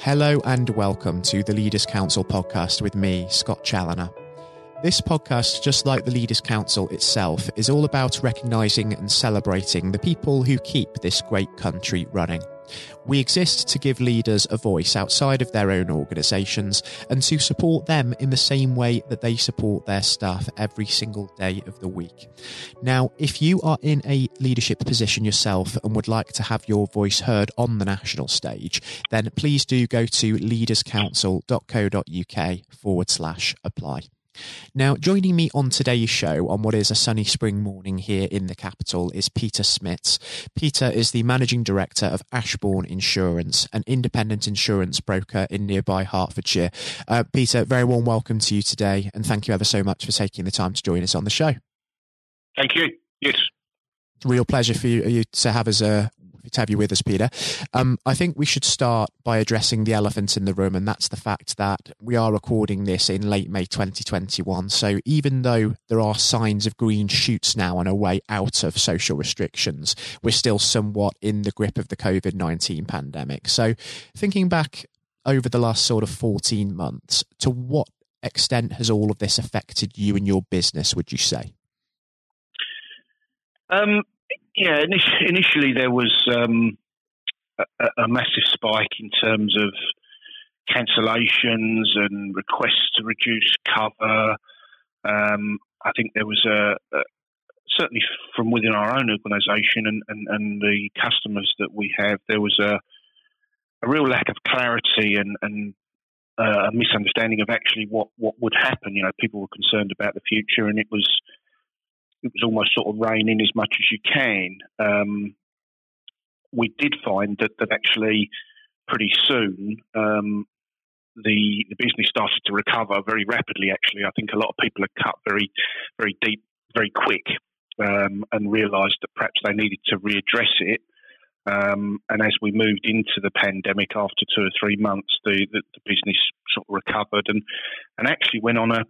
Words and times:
Hello 0.00 0.40
and 0.44 0.70
welcome 0.70 1.20
to 1.22 1.42
the 1.42 1.52
Leaders 1.52 1.84
Council 1.84 2.24
podcast 2.24 2.80
with 2.80 2.94
me, 2.94 3.26
Scott 3.28 3.64
Challoner. 3.64 4.08
This 4.80 5.00
podcast, 5.00 5.60
just 5.60 5.86
like 5.86 6.04
the 6.04 6.12
Leaders 6.12 6.40
Council 6.40 6.88
itself, 6.90 7.50
is 7.56 7.68
all 7.68 7.84
about 7.84 8.22
recognising 8.22 8.94
and 8.94 9.10
celebrating 9.10 9.90
the 9.90 9.98
people 9.98 10.44
who 10.44 10.56
keep 10.58 10.94
this 11.02 11.20
great 11.22 11.48
country 11.56 12.06
running. 12.12 12.40
We 13.06 13.20
exist 13.20 13.68
to 13.68 13.78
give 13.78 14.00
leaders 14.00 14.46
a 14.50 14.56
voice 14.56 14.96
outside 14.96 15.42
of 15.42 15.52
their 15.52 15.70
own 15.70 15.90
organisations 15.90 16.82
and 17.08 17.22
to 17.22 17.38
support 17.38 17.86
them 17.86 18.14
in 18.18 18.30
the 18.30 18.36
same 18.36 18.74
way 18.76 19.02
that 19.08 19.20
they 19.20 19.36
support 19.36 19.86
their 19.86 20.02
staff 20.02 20.48
every 20.56 20.86
single 20.86 21.32
day 21.38 21.62
of 21.66 21.78
the 21.80 21.88
week. 21.88 22.28
Now, 22.82 23.12
if 23.18 23.42
you 23.42 23.60
are 23.62 23.78
in 23.82 24.02
a 24.04 24.28
leadership 24.40 24.80
position 24.80 25.24
yourself 25.24 25.78
and 25.82 25.96
would 25.96 26.08
like 26.08 26.32
to 26.34 26.42
have 26.44 26.68
your 26.68 26.86
voice 26.86 27.20
heard 27.20 27.50
on 27.56 27.78
the 27.78 27.84
national 27.84 28.28
stage, 28.28 28.82
then 29.10 29.30
please 29.36 29.64
do 29.64 29.86
go 29.86 30.04
to 30.06 30.36
leaderscouncil.co.uk 30.36 32.74
forward 32.74 33.10
slash 33.10 33.54
apply. 33.64 34.02
Now, 34.74 34.96
joining 34.96 35.36
me 35.36 35.50
on 35.54 35.70
today's 35.70 36.10
show 36.10 36.48
on 36.48 36.62
what 36.62 36.74
is 36.74 36.90
a 36.90 36.94
sunny 36.94 37.24
spring 37.24 37.60
morning 37.60 37.98
here 37.98 38.28
in 38.30 38.46
the 38.46 38.54
capital 38.54 39.10
is 39.10 39.28
Peter 39.28 39.62
Smits. 39.62 40.18
Peter 40.54 40.86
is 40.86 41.10
the 41.10 41.22
managing 41.22 41.62
director 41.62 42.06
of 42.06 42.22
Ashbourne 42.32 42.84
Insurance, 42.84 43.68
an 43.72 43.84
independent 43.86 44.46
insurance 44.46 45.00
broker 45.00 45.46
in 45.50 45.66
nearby 45.66 46.04
Hertfordshire. 46.04 46.70
Uh, 47.06 47.24
Peter, 47.32 47.64
very 47.64 47.84
warm 47.84 48.04
welcome 48.04 48.38
to 48.40 48.54
you 48.54 48.62
today, 48.62 49.10
and 49.14 49.24
thank 49.24 49.48
you 49.48 49.54
ever 49.54 49.64
so 49.64 49.82
much 49.82 50.04
for 50.04 50.12
taking 50.12 50.44
the 50.44 50.50
time 50.50 50.72
to 50.72 50.82
join 50.82 51.02
us 51.02 51.14
on 51.14 51.24
the 51.24 51.30
show. 51.30 51.54
Thank 52.56 52.74
you. 52.74 52.88
Yes. 53.20 53.36
Real 54.24 54.44
pleasure 54.44 54.74
for 54.74 54.88
you, 54.88 55.04
you 55.04 55.24
to 55.24 55.52
have 55.52 55.68
us 55.68 55.80
uh, 56.48 56.52
to 56.52 56.60
have 56.60 56.70
you 56.70 56.78
with 56.78 56.92
us, 56.92 57.02
Peter. 57.02 57.28
Um, 57.72 57.98
I 58.06 58.14
think 58.14 58.36
we 58.36 58.46
should 58.46 58.64
start 58.64 59.10
by 59.24 59.38
addressing 59.38 59.84
the 59.84 59.92
elephant 59.92 60.36
in 60.36 60.44
the 60.44 60.54
room, 60.54 60.74
and 60.74 60.86
that's 60.86 61.08
the 61.08 61.16
fact 61.16 61.56
that 61.56 61.92
we 62.00 62.16
are 62.16 62.32
recording 62.32 62.84
this 62.84 63.10
in 63.10 63.28
late 63.28 63.50
May 63.50 63.64
2021. 63.64 64.68
So 64.70 64.98
even 65.04 65.42
though 65.42 65.74
there 65.88 66.00
are 66.00 66.14
signs 66.14 66.66
of 66.66 66.76
green 66.76 67.08
shoots 67.08 67.56
now 67.56 67.78
and 67.78 67.88
a 67.88 67.94
way 67.94 68.20
out 68.28 68.62
of 68.64 68.78
social 68.78 69.16
restrictions, 69.16 69.94
we're 70.22 70.30
still 70.30 70.58
somewhat 70.58 71.14
in 71.20 71.42
the 71.42 71.52
grip 71.52 71.78
of 71.78 71.88
the 71.88 71.96
COVID 71.96 72.34
19 72.34 72.84
pandemic. 72.84 73.48
So 73.48 73.74
thinking 74.16 74.48
back 74.48 74.86
over 75.26 75.48
the 75.48 75.58
last 75.58 75.84
sort 75.84 76.02
of 76.02 76.10
14 76.10 76.74
months, 76.74 77.24
to 77.40 77.50
what 77.50 77.88
extent 78.22 78.72
has 78.72 78.90
all 78.90 79.10
of 79.10 79.18
this 79.18 79.38
affected 79.38 79.96
you 79.96 80.16
and 80.16 80.26
your 80.26 80.42
business, 80.50 80.94
would 80.94 81.12
you 81.12 81.18
say? 81.18 81.52
Um, 83.70 84.02
yeah, 84.58 84.82
initially 85.26 85.72
there 85.72 85.90
was 85.90 86.12
um, 86.34 86.76
a, 87.58 88.02
a, 88.04 88.08
massive 88.08 88.44
spike 88.44 88.98
in 89.00 89.10
terms 89.10 89.56
of 89.56 89.72
cancellations 90.68 91.86
and 91.96 92.34
requests 92.34 92.90
to 92.96 93.04
reduce 93.04 93.54
cover. 93.66 94.36
Um, 95.04 95.58
I 95.84 95.92
think 95.96 96.12
there 96.14 96.26
was 96.26 96.44
a, 96.44 96.76
a, 96.96 97.02
certainly 97.78 98.02
from 98.34 98.50
within 98.50 98.72
our 98.72 98.96
own 98.96 99.10
organisation 99.10 99.86
and, 99.86 100.02
and, 100.08 100.26
and, 100.28 100.60
the 100.60 100.90
customers 101.00 101.52
that 101.58 101.72
we 101.72 101.94
have, 101.96 102.18
there 102.28 102.40
was 102.40 102.58
a, 102.60 102.78
a 103.82 103.88
real 103.88 104.04
lack 104.04 104.28
of 104.28 104.36
clarity 104.46 105.14
and, 105.16 105.36
and 105.42 105.74
uh, 106.38 106.68
a 106.68 106.72
misunderstanding 106.72 107.40
of 107.40 107.48
actually 107.48 107.86
what, 107.88 108.08
what 108.16 108.34
would 108.40 108.54
happen. 108.60 108.94
You 108.94 109.04
know, 109.04 109.10
people 109.20 109.40
were 109.40 109.48
concerned 109.48 109.92
about 109.92 110.14
the 110.14 110.20
future, 110.28 110.68
and 110.68 110.78
it 110.78 110.88
was 110.90 111.06
it 112.22 112.32
was 112.34 112.42
almost 112.44 112.74
sort 112.74 112.88
of 112.88 113.00
rein 113.00 113.28
in 113.28 113.40
as 113.40 113.50
much 113.54 113.74
as 113.78 113.86
you 113.90 113.98
can. 114.04 114.58
Um, 114.78 115.34
we 116.52 116.74
did 116.78 116.96
find 117.04 117.36
that, 117.40 117.52
that 117.58 117.72
actually 117.72 118.30
pretty 118.86 119.12
soon 119.26 119.76
um, 119.94 120.46
the 121.16 121.66
the 121.68 121.76
business 121.78 122.08
started 122.08 122.40
to 122.46 122.52
recover 122.52 123.02
very 123.06 123.24
rapidly. 123.26 123.70
Actually, 123.70 124.04
I 124.04 124.10
think 124.16 124.30
a 124.32 124.38
lot 124.38 124.48
of 124.48 124.56
people 124.60 124.82
had 124.82 125.04
cut 125.04 125.16
very 125.28 125.50
very 125.98 126.16
deep, 126.22 126.42
very 126.74 126.90
quick, 126.90 127.24
um, 127.84 128.24
and 128.32 128.50
realised 128.50 128.96
that 129.02 129.14
perhaps 129.14 129.40
they 129.44 129.52
needed 129.52 129.80
to 129.86 129.98
readdress 129.98 130.54
it. 130.60 130.80
Um, 131.46 132.00
and 132.10 132.20
as 132.20 132.34
we 132.42 132.50
moved 132.52 132.84
into 132.84 133.20
the 133.22 133.30
pandemic 133.30 133.96
after 133.96 134.24
two 134.34 134.42
or 134.42 134.50
three 134.60 134.76
months, 134.76 135.08
the, 135.24 135.46
the, 135.50 135.62
the 135.74 135.80
business 135.86 136.16
sort 136.52 136.66
of 136.68 136.74
recovered 136.74 137.26
and 137.28 137.42
and 137.96 138.08
actually 138.08 138.40
went 138.40 138.58
on 138.58 138.70
a, 138.70 138.82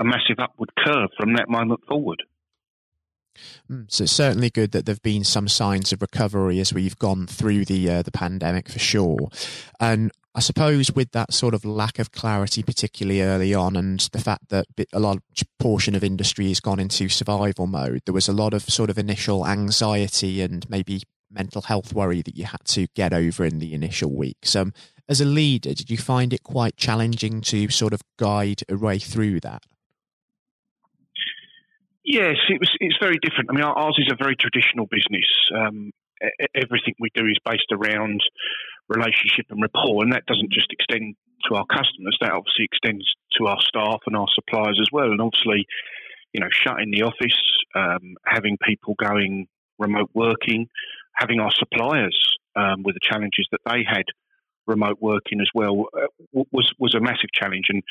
a 0.00 0.04
massive 0.04 0.38
upward 0.38 0.70
curve 0.84 1.10
from 1.18 1.34
that 1.34 1.48
moment 1.48 1.80
forward. 1.88 2.22
Mm, 3.70 3.90
so 3.90 4.04
it's 4.04 4.12
certainly 4.12 4.50
good 4.50 4.72
that 4.72 4.86
there've 4.86 5.02
been 5.02 5.24
some 5.24 5.48
signs 5.48 5.92
of 5.92 6.02
recovery 6.02 6.60
as 6.60 6.72
we've 6.72 6.98
gone 6.98 7.26
through 7.26 7.64
the 7.64 7.90
uh, 7.90 8.02
the 8.02 8.10
pandemic 8.10 8.68
for 8.68 8.78
sure. 8.78 9.28
And 9.80 10.10
I 10.34 10.40
suppose 10.40 10.90
with 10.90 11.12
that 11.12 11.32
sort 11.32 11.54
of 11.54 11.64
lack 11.64 12.00
of 12.00 12.10
clarity, 12.10 12.62
particularly 12.62 13.22
early 13.22 13.54
on, 13.54 13.76
and 13.76 14.00
the 14.12 14.18
fact 14.18 14.48
that 14.48 14.66
a 14.92 14.98
large 14.98 15.20
portion 15.60 15.94
of 15.94 16.02
industry 16.02 16.48
has 16.48 16.58
gone 16.58 16.80
into 16.80 17.08
survival 17.08 17.68
mode, 17.68 18.02
there 18.04 18.14
was 18.14 18.28
a 18.28 18.32
lot 18.32 18.52
of 18.52 18.62
sort 18.62 18.90
of 18.90 18.98
initial 18.98 19.46
anxiety 19.46 20.40
and 20.42 20.68
maybe 20.68 21.02
mental 21.30 21.62
health 21.62 21.92
worry 21.92 22.20
that 22.22 22.36
you 22.36 22.44
had 22.44 22.64
to 22.64 22.86
get 22.94 23.12
over 23.12 23.44
in 23.44 23.60
the 23.60 23.74
initial 23.74 24.12
weeks. 24.12 24.56
Um, 24.56 24.72
as 25.08 25.20
a 25.20 25.24
leader, 25.24 25.74
did 25.74 25.90
you 25.90 25.98
find 25.98 26.32
it 26.32 26.42
quite 26.42 26.76
challenging 26.76 27.40
to 27.42 27.68
sort 27.68 27.92
of 27.92 28.00
guide 28.16 28.62
a 28.68 28.76
way 28.76 28.98
through 28.98 29.40
that? 29.40 29.62
Yes, 32.04 32.36
it 32.48 32.60
was. 32.60 32.70
It's 32.80 32.96
very 33.00 33.18
different. 33.22 33.50
I 33.50 33.54
mean, 33.54 33.64
ours 33.64 33.96
is 33.98 34.12
a 34.12 34.22
very 34.22 34.36
traditional 34.36 34.86
business. 34.86 35.24
Um, 35.54 35.90
everything 36.54 36.94
we 37.00 37.10
do 37.14 37.24
is 37.26 37.38
based 37.44 37.72
around 37.72 38.20
relationship 38.88 39.46
and 39.50 39.62
rapport, 39.62 40.02
and 40.04 40.12
that 40.12 40.26
doesn't 40.26 40.52
just 40.52 40.70
extend 40.70 41.16
to 41.48 41.54
our 41.56 41.64
customers. 41.66 42.16
That 42.20 42.32
obviously 42.32 42.66
extends 42.66 43.04
to 43.38 43.46
our 43.46 43.58
staff 43.60 44.00
and 44.06 44.16
our 44.16 44.26
suppliers 44.34 44.78
as 44.80 44.88
well. 44.92 45.10
And 45.10 45.20
obviously, 45.20 45.66
you 46.32 46.40
know, 46.40 46.48
shutting 46.52 46.90
the 46.90 47.02
office, 47.02 47.40
um, 47.74 48.16
having 48.26 48.58
people 48.62 48.94
going 48.98 49.46
remote 49.78 50.10
working, 50.14 50.68
having 51.14 51.40
our 51.40 51.52
suppliers 51.52 52.18
um, 52.54 52.82
with 52.82 52.94
the 52.94 53.00
challenges 53.02 53.48
that 53.50 53.60
they 53.66 53.82
had 53.82 54.04
remote 54.66 54.98
working 55.00 55.40
as 55.40 55.48
well 55.54 55.86
uh, 55.96 56.06
was 56.52 56.70
was 56.78 56.94
a 56.94 57.00
massive 57.00 57.32
challenge. 57.32 57.66
And 57.70 57.82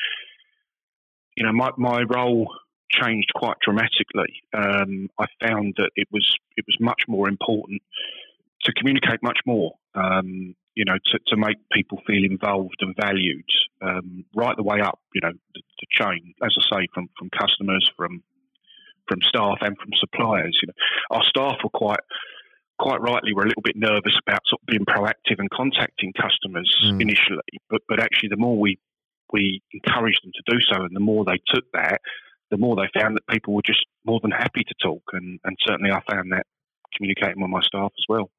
you 1.36 1.44
know, 1.44 1.52
my 1.52 1.70
my 1.76 2.02
role 2.02 2.48
changed 3.02 3.30
quite 3.34 3.56
dramatically. 3.64 4.42
Um, 4.52 5.08
I 5.18 5.26
found 5.46 5.74
that 5.76 5.90
it 5.96 6.08
was 6.10 6.26
it 6.56 6.64
was 6.66 6.76
much 6.80 7.02
more 7.08 7.28
important 7.28 7.82
to 8.64 8.72
communicate 8.72 9.22
much 9.22 9.38
more. 9.46 9.72
Um, 9.94 10.54
you 10.74 10.84
know, 10.84 10.98
to, 11.12 11.18
to 11.28 11.36
make 11.36 11.56
people 11.72 12.00
feel 12.04 12.24
involved 12.24 12.76
and 12.80 12.96
valued 13.00 13.44
um, 13.80 14.24
right 14.34 14.56
the 14.56 14.64
way 14.64 14.80
up. 14.80 14.98
You 15.14 15.20
know, 15.22 15.32
the, 15.54 15.62
the, 15.80 15.86
chain, 15.90 16.34
as 16.42 16.52
I 16.58 16.78
say, 16.78 16.88
from 16.92 17.08
from 17.18 17.30
customers, 17.30 17.88
from 17.96 18.22
from 19.08 19.20
staff, 19.22 19.58
and 19.60 19.76
from 19.78 19.90
suppliers. 19.98 20.58
You 20.62 20.68
know, 20.68 21.16
our 21.16 21.24
staff 21.24 21.58
were 21.62 21.70
quite 21.70 22.00
quite 22.78 23.00
rightly 23.00 23.32
were 23.32 23.44
a 23.44 23.46
little 23.46 23.62
bit 23.62 23.76
nervous 23.76 24.18
about 24.26 24.40
sort 24.46 24.60
of 24.62 24.66
being 24.66 24.84
proactive 24.84 25.38
and 25.38 25.48
contacting 25.50 26.12
customers 26.12 26.74
mm. 26.84 27.00
initially, 27.00 27.60
but 27.70 27.82
but 27.88 28.00
actually 28.00 28.30
the 28.30 28.36
more 28.36 28.58
we 28.58 28.78
we 29.32 29.62
encouraged 29.72 30.20
them 30.24 30.32
to 30.34 30.52
do 30.54 30.60
so, 30.70 30.82
and 30.82 30.94
the 30.94 31.00
more 31.00 31.24
they 31.24 31.40
took 31.52 31.64
that, 31.72 32.00
the 32.54 32.60
more 32.60 32.76
they 32.76 33.00
found 33.00 33.16
that 33.16 33.26
people 33.28 33.52
were 33.52 33.62
just 33.66 33.84
more 34.04 34.20
than 34.22 34.30
happy 34.30 34.62
to 34.62 34.74
talk. 34.80 35.02
And, 35.12 35.40
and 35.42 35.56
certainly 35.66 35.90
I 35.90 36.00
found 36.08 36.30
that 36.30 36.46
communicating 36.96 37.42
with 37.42 37.50
my 37.50 37.60
staff 37.62 37.90
as 37.98 38.04
well. 38.08 38.30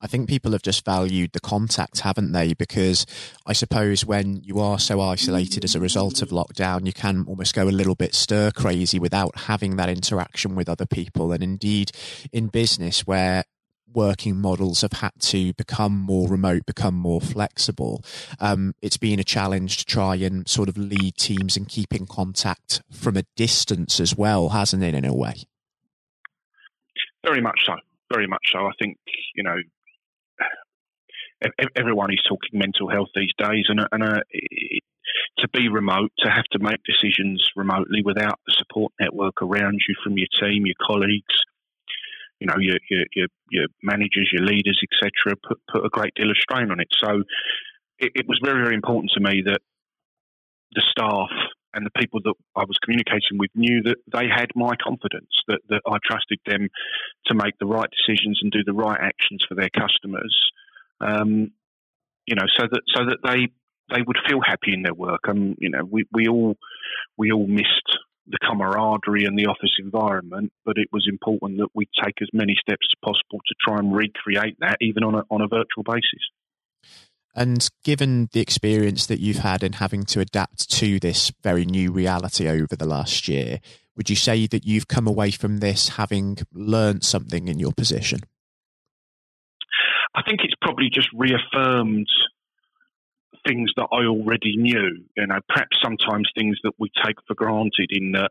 I 0.00 0.06
think 0.06 0.26
people 0.26 0.52
have 0.52 0.62
just 0.62 0.86
valued 0.86 1.32
the 1.32 1.40
contact, 1.40 2.00
haven't 2.00 2.32
they? 2.32 2.54
Because 2.54 3.04
I 3.46 3.52
suppose 3.52 4.06
when 4.06 4.36
you 4.42 4.58
are 4.58 4.78
so 4.78 5.02
isolated 5.02 5.64
as 5.64 5.74
a 5.74 5.80
result 5.80 6.22
of 6.22 6.30
lockdown, 6.30 6.86
you 6.86 6.94
can 6.94 7.26
almost 7.28 7.54
go 7.54 7.68
a 7.68 7.70
little 7.70 7.94
bit 7.94 8.14
stir 8.14 8.52
crazy 8.52 8.98
without 8.98 9.36
having 9.40 9.76
that 9.76 9.90
interaction 9.90 10.54
with 10.54 10.68
other 10.68 10.86
people. 10.86 11.32
And 11.32 11.42
indeed, 11.42 11.92
in 12.32 12.46
business, 12.46 13.06
where 13.06 13.44
working 13.96 14.36
models 14.36 14.82
have 14.82 14.92
had 14.92 15.12
to 15.18 15.54
become 15.54 15.96
more 15.96 16.28
remote, 16.28 16.66
become 16.66 16.94
more 16.94 17.20
flexible. 17.20 18.04
Um, 18.38 18.74
it's 18.82 18.98
been 18.98 19.18
a 19.18 19.24
challenge 19.24 19.78
to 19.78 19.84
try 19.86 20.16
and 20.16 20.46
sort 20.46 20.68
of 20.68 20.76
lead 20.76 21.16
teams 21.16 21.56
and 21.56 21.66
keep 21.66 21.94
in 21.94 22.06
contact 22.06 22.82
from 22.90 23.16
a 23.16 23.24
distance 23.34 23.98
as 23.98 24.14
well, 24.14 24.50
hasn't 24.50 24.84
it, 24.84 24.94
in 24.94 25.06
a 25.06 25.14
way? 25.14 25.44
Very 27.24 27.40
much 27.40 27.58
so. 27.64 27.74
Very 28.12 28.28
much 28.28 28.42
so. 28.52 28.66
I 28.66 28.72
think, 28.80 28.98
you 29.34 29.42
know, 29.42 29.56
everyone 31.74 32.12
is 32.12 32.20
talking 32.28 32.58
mental 32.58 32.88
health 32.88 33.08
these 33.14 33.32
days, 33.38 33.64
and, 33.68 33.80
and 33.90 34.02
uh, 34.02 34.20
to 35.38 35.48
be 35.48 35.68
remote, 35.68 36.12
to 36.18 36.30
have 36.30 36.44
to 36.52 36.58
make 36.60 36.80
decisions 36.84 37.50
remotely 37.56 38.02
without 38.04 38.38
the 38.46 38.54
support 38.56 38.92
network 39.00 39.42
around 39.42 39.80
you 39.88 39.94
from 40.04 40.16
your 40.16 40.28
team, 40.40 40.66
your 40.66 40.76
colleagues, 40.86 41.34
you 42.40 42.46
know, 42.46 42.56
your 42.58 42.76
your 42.90 43.04
your, 43.14 43.28
your 43.50 43.66
managers, 43.82 44.30
your 44.32 44.42
leaders, 44.42 44.80
etc., 44.82 45.36
put 45.46 45.60
put 45.72 45.84
a 45.84 45.88
great 45.88 46.14
deal 46.14 46.30
of 46.30 46.36
strain 46.36 46.70
on 46.70 46.80
it. 46.80 46.88
So 47.02 47.22
it, 47.98 48.12
it 48.14 48.28
was 48.28 48.40
very 48.44 48.62
very 48.62 48.74
important 48.74 49.12
to 49.14 49.20
me 49.20 49.42
that 49.46 49.60
the 50.72 50.82
staff 50.90 51.30
and 51.74 51.84
the 51.84 52.00
people 52.00 52.20
that 52.24 52.34
I 52.56 52.64
was 52.64 52.78
communicating 52.82 53.38
with 53.38 53.50
knew 53.54 53.82
that 53.82 53.96
they 54.10 54.26
had 54.34 54.48
my 54.54 54.76
confidence, 54.82 55.28
that, 55.46 55.60
that 55.68 55.82
I 55.86 55.98
trusted 56.02 56.40
them 56.46 56.68
to 57.26 57.34
make 57.34 57.52
the 57.60 57.66
right 57.66 57.88
decisions 57.90 58.40
and 58.42 58.50
do 58.50 58.64
the 58.64 58.72
right 58.72 58.98
actions 58.98 59.44
for 59.46 59.54
their 59.54 59.68
customers. 59.68 60.34
Um, 61.00 61.52
you 62.26 62.34
know, 62.34 62.46
so 62.56 62.66
that 62.70 62.80
so 62.94 63.04
that 63.04 63.18
they 63.22 63.48
they 63.94 64.02
would 64.02 64.16
feel 64.28 64.40
happy 64.44 64.72
in 64.72 64.82
their 64.82 64.94
work. 64.94 65.20
And 65.24 65.56
you 65.60 65.70
know, 65.70 65.84
we, 65.84 66.06
we 66.12 66.28
all 66.28 66.56
we 67.16 67.30
all 67.30 67.46
missed 67.46 67.98
the 68.28 68.38
camaraderie 68.38 69.24
and 69.24 69.38
the 69.38 69.46
office 69.46 69.76
environment, 69.78 70.52
but 70.64 70.76
it 70.78 70.88
was 70.92 71.06
important 71.08 71.58
that 71.58 71.68
we 71.74 71.86
take 72.02 72.14
as 72.20 72.28
many 72.32 72.54
steps 72.60 72.86
as 72.90 72.98
possible 73.04 73.40
to 73.46 73.54
try 73.64 73.78
and 73.78 73.94
recreate 73.94 74.56
that, 74.60 74.78
even 74.80 75.04
on 75.04 75.14
a 75.14 75.22
on 75.30 75.40
a 75.40 75.48
virtual 75.48 75.84
basis. 75.84 76.30
And 77.34 77.68
given 77.84 78.28
the 78.32 78.40
experience 78.40 79.06
that 79.06 79.20
you've 79.20 79.38
had 79.38 79.62
in 79.62 79.74
having 79.74 80.04
to 80.04 80.20
adapt 80.20 80.70
to 80.70 80.98
this 80.98 81.30
very 81.42 81.66
new 81.66 81.92
reality 81.92 82.48
over 82.48 82.74
the 82.74 82.86
last 82.86 83.28
year, 83.28 83.60
would 83.94 84.08
you 84.08 84.16
say 84.16 84.46
that 84.46 84.66
you've 84.66 84.88
come 84.88 85.06
away 85.06 85.30
from 85.30 85.58
this 85.58 85.90
having 85.90 86.38
learned 86.52 87.04
something 87.04 87.46
in 87.46 87.58
your 87.58 87.72
position? 87.72 88.20
I 90.14 90.22
think 90.22 90.40
it's 90.42 90.54
probably 90.62 90.88
just 90.90 91.08
reaffirmed 91.14 92.08
things 93.46 93.70
that 93.76 93.88
I 93.92 94.04
already 94.06 94.56
knew. 94.56 95.04
You 95.16 95.26
know, 95.26 95.38
perhaps 95.48 95.78
sometimes 95.82 96.30
things 96.36 96.58
that 96.64 96.72
we 96.78 96.90
take 97.04 97.16
for 97.26 97.34
granted 97.34 97.90
in 97.90 98.12
that 98.12 98.30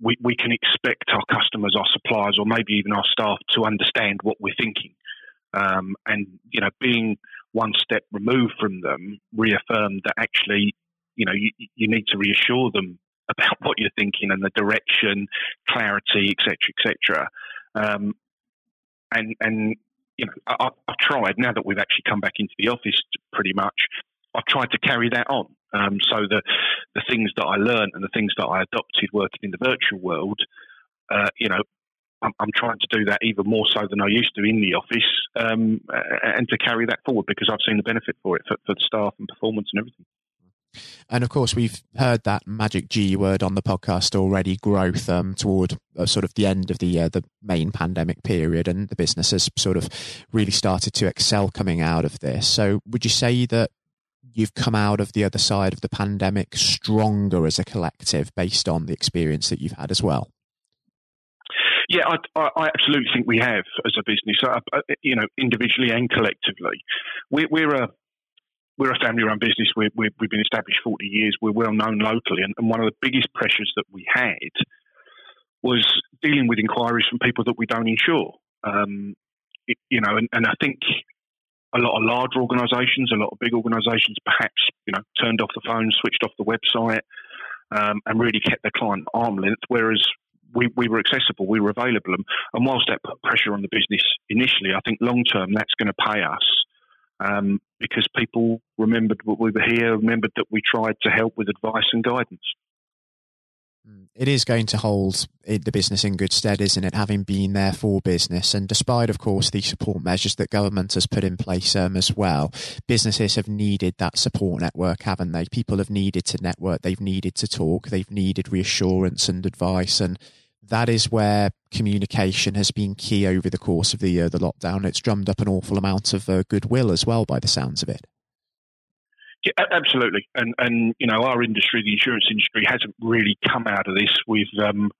we, 0.00 0.16
we 0.22 0.36
can 0.36 0.52
expect 0.52 1.04
our 1.12 1.24
customers, 1.30 1.74
our 1.78 1.86
suppliers, 1.92 2.36
or 2.38 2.46
maybe 2.46 2.74
even 2.74 2.92
our 2.92 3.04
staff 3.10 3.38
to 3.54 3.64
understand 3.64 4.20
what 4.22 4.36
we're 4.40 4.54
thinking. 4.60 4.94
Um, 5.52 5.94
and, 6.06 6.26
you 6.50 6.60
know, 6.60 6.70
being 6.80 7.16
one 7.52 7.72
step 7.78 8.04
removed 8.12 8.54
from 8.58 8.80
them 8.80 9.20
reaffirmed 9.36 10.02
that 10.04 10.14
actually, 10.18 10.74
you 11.16 11.24
know, 11.24 11.32
you, 11.32 11.50
you 11.76 11.88
need 11.88 12.06
to 12.08 12.18
reassure 12.18 12.70
them 12.72 12.98
about 13.30 13.56
what 13.62 13.78
you're 13.78 13.90
thinking 13.98 14.30
and 14.30 14.42
the 14.42 14.50
direction, 14.54 15.26
clarity, 15.68 16.34
etc., 16.36 16.56
etc. 16.78 17.28
Um, 17.74 18.14
and 19.14 19.34
and 19.40 19.76
you 20.16 20.26
know, 20.26 20.32
I, 20.46 20.68
have 20.88 20.96
tried 21.00 21.34
now 21.38 21.52
that 21.52 21.66
we've 21.66 21.78
actually 21.78 22.04
come 22.08 22.20
back 22.20 22.34
into 22.38 22.54
the 22.58 22.68
office 22.68 23.00
pretty 23.32 23.52
much. 23.54 23.74
I've 24.34 24.44
tried 24.46 24.70
to 24.72 24.78
carry 24.78 25.08
that 25.10 25.28
on. 25.28 25.46
Um, 25.72 25.98
so 26.08 26.26
the 26.28 26.42
the 26.94 27.02
things 27.08 27.30
that 27.36 27.44
I 27.44 27.56
learned 27.56 27.92
and 27.94 28.02
the 28.02 28.10
things 28.14 28.32
that 28.36 28.46
I 28.46 28.62
adopted 28.62 29.10
working 29.12 29.40
in 29.42 29.50
the 29.50 29.58
virtual 29.58 30.00
world, 30.00 30.38
uh, 31.10 31.28
you 31.38 31.48
know, 31.48 31.62
I'm, 32.22 32.32
I'm, 32.38 32.50
trying 32.54 32.78
to 32.78 32.98
do 32.98 33.04
that 33.06 33.18
even 33.22 33.44
more 33.46 33.66
so 33.66 33.86
than 33.88 34.00
I 34.00 34.06
used 34.06 34.34
to 34.36 34.44
in 34.44 34.60
the 34.60 34.74
office, 34.74 35.10
um, 35.36 35.80
and 36.22 36.48
to 36.48 36.58
carry 36.58 36.86
that 36.86 37.00
forward 37.04 37.26
because 37.26 37.48
I've 37.50 37.64
seen 37.66 37.76
the 37.76 37.82
benefit 37.82 38.16
for 38.22 38.36
it 38.36 38.42
for, 38.46 38.56
for 38.66 38.74
the 38.74 38.80
staff 38.80 39.14
and 39.18 39.28
performance 39.28 39.68
and 39.72 39.80
everything. 39.80 40.06
And 41.08 41.24
of 41.24 41.30
course, 41.30 41.54
we've 41.54 41.82
heard 41.96 42.24
that 42.24 42.46
magic 42.46 42.88
G 42.88 43.16
word 43.16 43.42
on 43.42 43.54
the 43.54 43.62
podcast 43.62 44.14
already, 44.14 44.56
growth, 44.56 45.08
um, 45.08 45.34
toward 45.34 45.78
uh, 45.96 46.06
sort 46.06 46.24
of 46.24 46.34
the 46.34 46.46
end 46.46 46.70
of 46.70 46.78
the 46.78 47.00
uh, 47.00 47.08
the 47.08 47.24
main 47.42 47.70
pandemic 47.72 48.22
period, 48.22 48.68
and 48.68 48.88
the 48.88 48.96
business 48.96 49.30
has 49.30 49.48
sort 49.56 49.76
of 49.76 49.88
really 50.32 50.52
started 50.52 50.92
to 50.94 51.06
excel 51.06 51.50
coming 51.50 51.80
out 51.80 52.04
of 52.04 52.18
this. 52.20 52.46
So, 52.46 52.80
would 52.86 53.04
you 53.04 53.10
say 53.10 53.46
that 53.46 53.70
you've 54.32 54.54
come 54.54 54.74
out 54.74 55.00
of 55.00 55.12
the 55.12 55.24
other 55.24 55.38
side 55.38 55.72
of 55.72 55.80
the 55.80 55.88
pandemic 55.88 56.56
stronger 56.56 57.46
as 57.46 57.58
a 57.58 57.64
collective, 57.64 58.34
based 58.34 58.68
on 58.68 58.86
the 58.86 58.92
experience 58.92 59.48
that 59.48 59.60
you've 59.60 59.72
had 59.72 59.90
as 59.90 60.02
well? 60.02 60.30
Yeah, 61.88 62.04
I, 62.34 62.48
I, 62.56 62.68
absolutely 62.68 63.10
think 63.14 63.26
we 63.26 63.38
have 63.38 63.64
as 63.84 63.92
a 63.98 64.02
business, 64.06 64.40
you 65.02 65.16
know, 65.16 65.26
individually 65.38 65.90
and 65.90 66.08
collectively. 66.08 66.82
We, 67.30 67.46
we're 67.50 67.74
a 67.74 67.88
we're 68.76 68.90
a 68.90 68.98
family-run 68.98 69.38
business. 69.38 69.70
we 69.76 69.86
have 69.86 70.30
been 70.30 70.40
established 70.40 70.80
40 70.82 71.06
years. 71.06 71.36
We're 71.40 71.52
well 71.52 71.72
known 71.72 71.98
locally, 71.98 72.42
and, 72.42 72.54
and, 72.58 72.68
one 72.68 72.80
of 72.80 72.86
the 72.86 72.96
biggest 73.00 73.32
pressures 73.34 73.72
that 73.76 73.84
we 73.92 74.04
had 74.12 74.50
was 75.62 75.86
dealing 76.22 76.48
with 76.48 76.58
inquiries 76.58 77.06
from 77.08 77.18
people 77.20 77.44
that 77.44 77.54
we 77.56 77.66
don't 77.66 77.88
insure. 77.88 78.34
Um, 78.64 79.14
it, 79.66 79.78
you 79.88 80.00
know, 80.00 80.16
and, 80.16 80.28
and, 80.32 80.46
I 80.46 80.52
think 80.60 80.78
a 81.74 81.78
lot 81.78 81.96
of 81.96 82.02
large 82.02 82.36
organisations, 82.36 83.12
a 83.12 83.16
lot 83.16 83.30
of 83.32 83.38
big 83.38 83.54
organisations, 83.54 84.16
perhaps 84.24 84.60
you 84.86 84.92
know, 84.92 85.02
turned 85.22 85.40
off 85.40 85.50
the 85.54 85.62
phone, 85.66 85.90
switched 85.92 86.22
off 86.24 86.32
the 86.38 86.44
website, 86.44 87.00
um, 87.70 88.00
and 88.06 88.20
really 88.20 88.40
kept 88.40 88.62
their 88.62 88.72
client 88.76 89.06
arm 89.14 89.36
length. 89.36 89.62
Whereas 89.68 90.04
we, 90.54 90.68
we 90.76 90.88
were 90.88 90.98
accessible, 90.98 91.46
we 91.46 91.60
were 91.60 91.70
available, 91.70 92.14
and, 92.14 92.24
and 92.52 92.66
whilst 92.66 92.86
that 92.88 93.02
put 93.06 93.22
pressure 93.22 93.54
on 93.54 93.62
the 93.62 93.68
business 93.70 94.02
initially, 94.28 94.74
I 94.74 94.80
think 94.84 94.98
long 95.00 95.22
term 95.24 95.52
that's 95.54 95.72
going 95.78 95.88
to 95.88 96.12
pay 96.12 96.22
us 96.22 96.63
um, 97.24 97.60
because 97.80 98.06
people 98.16 98.60
remembered 98.78 99.20
what 99.24 99.40
we 99.40 99.50
were 99.50 99.64
here, 99.66 99.96
remembered 99.96 100.32
that 100.36 100.46
we 100.50 100.60
tried 100.62 100.96
to 101.02 101.10
help 101.10 101.34
with 101.36 101.48
advice 101.48 101.84
and 101.92 102.04
guidance. 102.04 102.42
Mm. 103.88 104.08
It 104.14 104.28
is 104.28 104.44
going 104.44 104.66
to 104.66 104.78
hold 104.78 105.26
the 105.46 105.72
business 105.72 106.04
in 106.04 106.16
good 106.16 106.32
stead, 106.32 106.60
isn't 106.60 106.84
it? 106.84 106.94
Having 106.94 107.24
been 107.24 107.52
there 107.52 107.72
for 107.72 108.00
business, 108.00 108.54
and 108.54 108.68
despite, 108.68 109.10
of 109.10 109.18
course, 109.18 109.50
the 109.50 109.60
support 109.60 110.02
measures 110.02 110.36
that 110.36 110.50
government 110.50 110.94
has 110.94 111.06
put 111.06 111.24
in 111.24 111.36
place 111.36 111.74
um, 111.76 111.96
as 111.96 112.14
well, 112.14 112.52
businesses 112.86 113.34
have 113.36 113.48
needed 113.48 113.94
that 113.98 114.18
support 114.18 114.62
network, 114.62 115.02
haven't 115.02 115.32
they? 115.32 115.44
People 115.50 115.78
have 115.78 115.90
needed 115.90 116.24
to 116.26 116.42
network, 116.42 116.82
they've 116.82 117.00
needed 117.00 117.34
to 117.36 117.48
talk, 117.48 117.88
they've 117.88 118.10
needed 118.10 118.52
reassurance 118.52 119.28
and 119.28 119.44
advice, 119.44 120.00
and 120.00 120.18
that 120.68 120.88
is 120.88 121.10
where 121.10 121.50
communication 121.70 122.54
has 122.54 122.70
been 122.70 122.94
key 122.94 123.26
over 123.26 123.50
the 123.50 123.58
course 123.58 123.94
of 123.94 124.00
the 124.00 124.20
uh, 124.20 124.28
the 124.28 124.38
lockdown. 124.38 124.84
It's 124.84 125.00
drummed 125.00 125.28
up 125.28 125.40
an 125.40 125.48
awful 125.48 125.78
amount 125.78 126.12
of 126.12 126.28
uh, 126.28 126.42
goodwill 126.48 126.90
as 126.90 127.06
well, 127.06 127.24
by 127.24 127.38
the 127.38 127.48
sounds 127.48 127.82
of 127.82 127.88
it. 127.88 128.02
Yeah, 129.44 129.64
absolutely, 129.70 130.26
and 130.34 130.54
and 130.58 130.94
you 130.98 131.06
know 131.06 131.22
our 131.24 131.42
industry, 131.42 131.82
the 131.82 131.92
insurance 131.92 132.26
industry, 132.30 132.64
hasn't 132.66 132.94
really 133.00 133.36
come 133.46 133.66
out 133.66 133.88
of 133.88 133.94
this 133.94 134.12
with 134.26 134.48
um, 134.62 134.90